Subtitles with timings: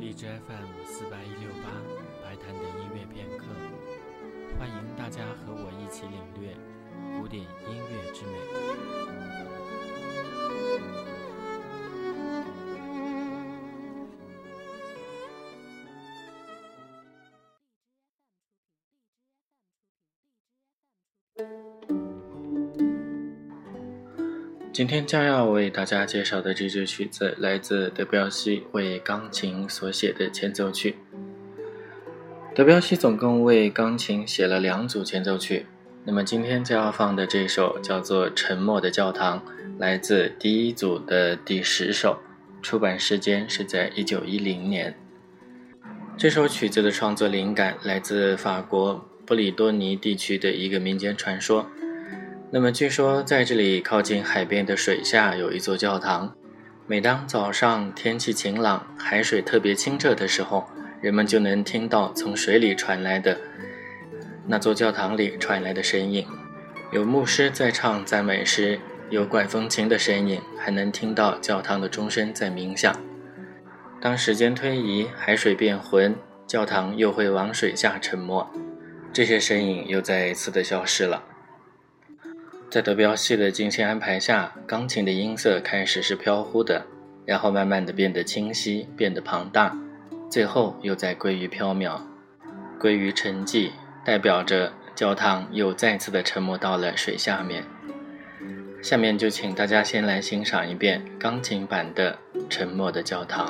[0.00, 1.70] 荔枝 FM 四八一六八
[2.22, 3.46] 白谈的音乐片刻，
[4.58, 6.54] 欢迎大家和我一起领略
[7.18, 9.65] 古典音乐之美。
[24.76, 30.96] 今天将要为大家介绍的这支曲子，来自德彪西为钢琴所写的前奏曲。
[32.54, 35.64] 德彪西总共为钢琴写了两组前奏曲，
[36.04, 39.40] 那么今天将要放的这首叫做《沉默的教堂》，
[39.78, 42.18] 来自第一组的第十首，
[42.60, 44.94] 出版时间是在一九一零年。
[46.18, 51.66] 这首曲子的创作灵感来自法国布里多尼地区的一个民间传说。
[52.48, 56.32] 那么，据说在这里靠近海边的水下有一座教堂。
[56.86, 60.64] 每当早上天气晴朗、海水特别清澈的时候，
[61.00, 63.36] 人们就能听到从水里传来的
[64.46, 66.24] 那座教堂里传来的声音。
[66.92, 68.78] 有牧师在唱赞美诗，
[69.10, 72.94] 有管风琴的声音，还能听到教堂的钟声在鸣响。
[74.00, 76.14] 当时间推移，海水变浑，
[76.46, 78.46] 教堂又会往水下沉没，
[79.12, 81.24] 这些声音又再一次的消失了。
[82.68, 86.84] 在德彪西的精心安排下，钢琴的音色开始是飘忽的，
[87.24, 89.76] 然后慢慢的变得清晰，变得庞大，
[90.28, 92.00] 最后又再归于缥缈，
[92.78, 93.70] 归于沉寂，
[94.04, 97.64] 代表着教堂又再次的沉没到了水下面。
[98.82, 102.18] 下面就请大家先来欣赏一遍钢琴版的
[102.50, 103.48] 《沉默的教堂》。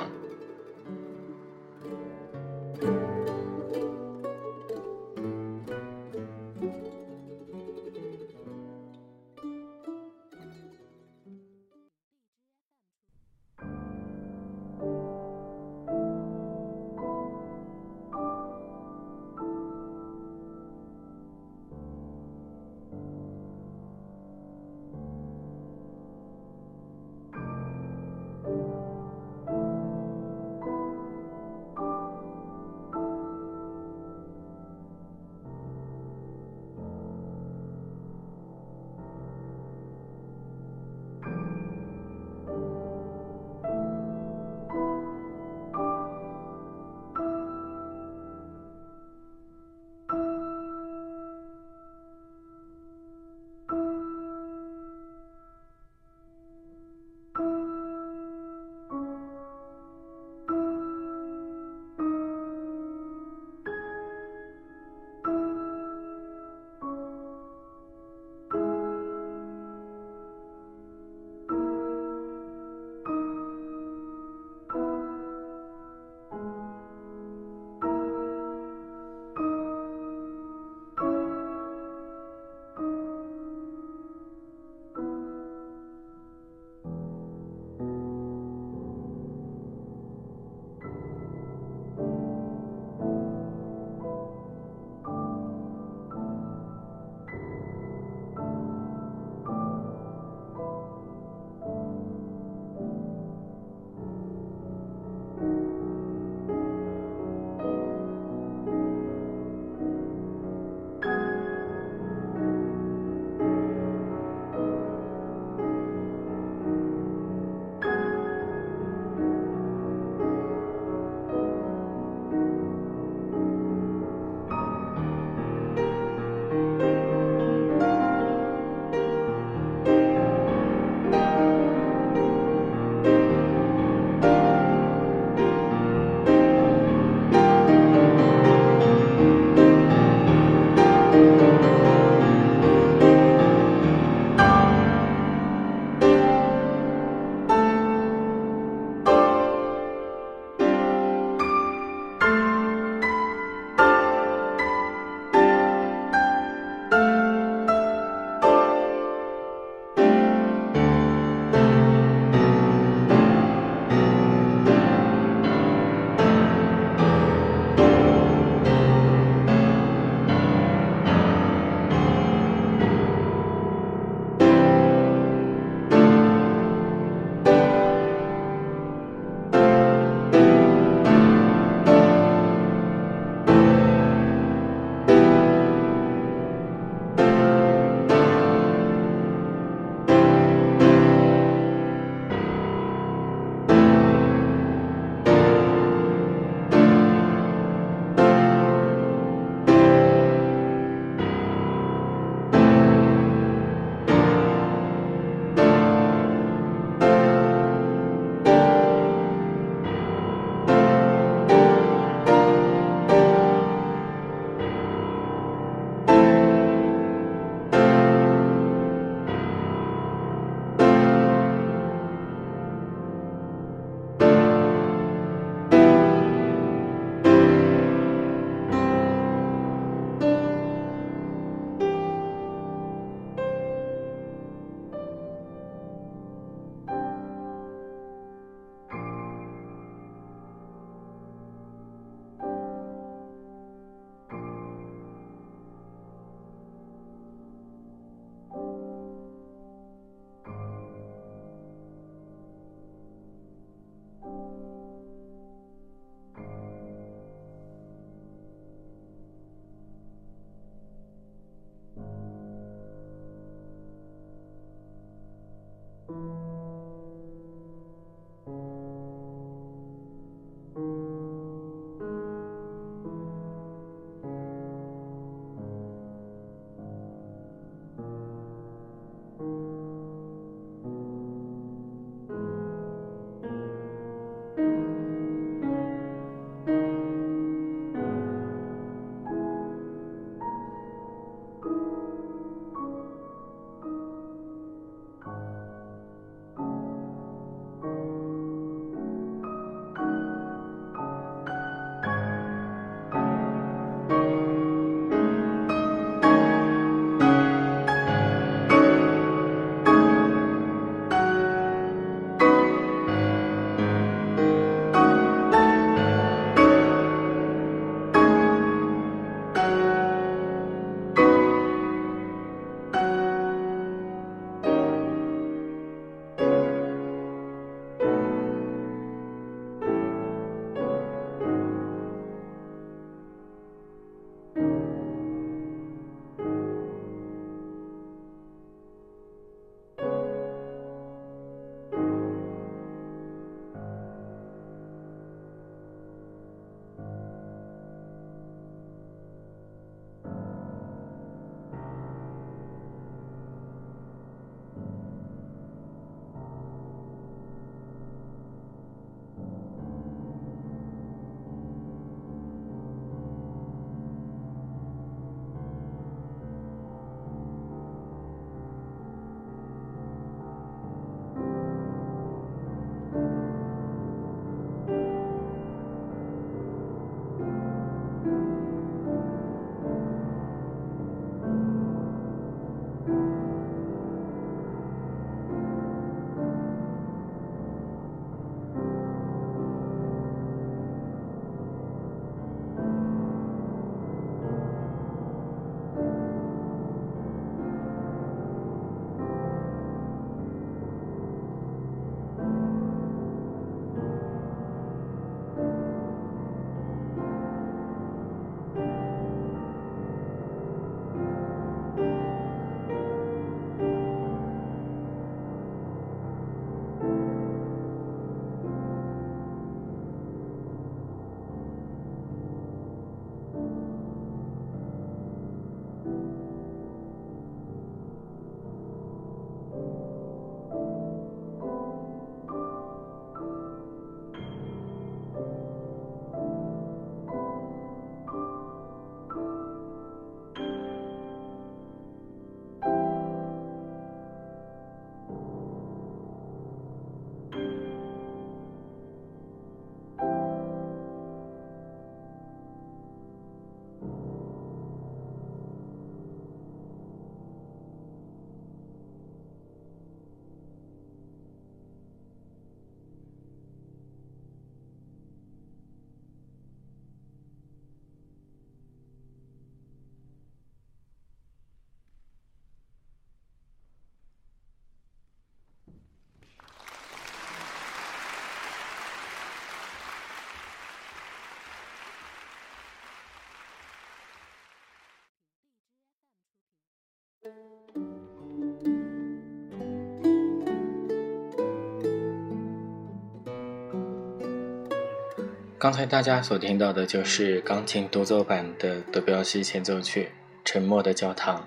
[495.79, 500.23] 刚才大家所听到的就是钢琴独奏版的德彪西前奏曲
[500.65, 501.57] 《沉默的教堂》。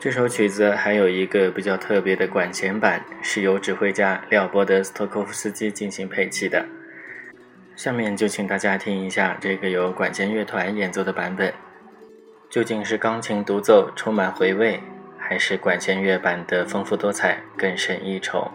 [0.00, 6.66] 这首曲子还有一个比较特别的管弦版，是由指挥家廖波德斯托科夫斯基进行配器的。
[7.76, 11.52] 下面就请大家听一下这个由管弦乐团演奏的版本，
[12.52, 14.78] 究竟是钢琴独奏充满回味，
[15.16, 18.50] 还是管弦乐版的丰富多彩、更胜一筹？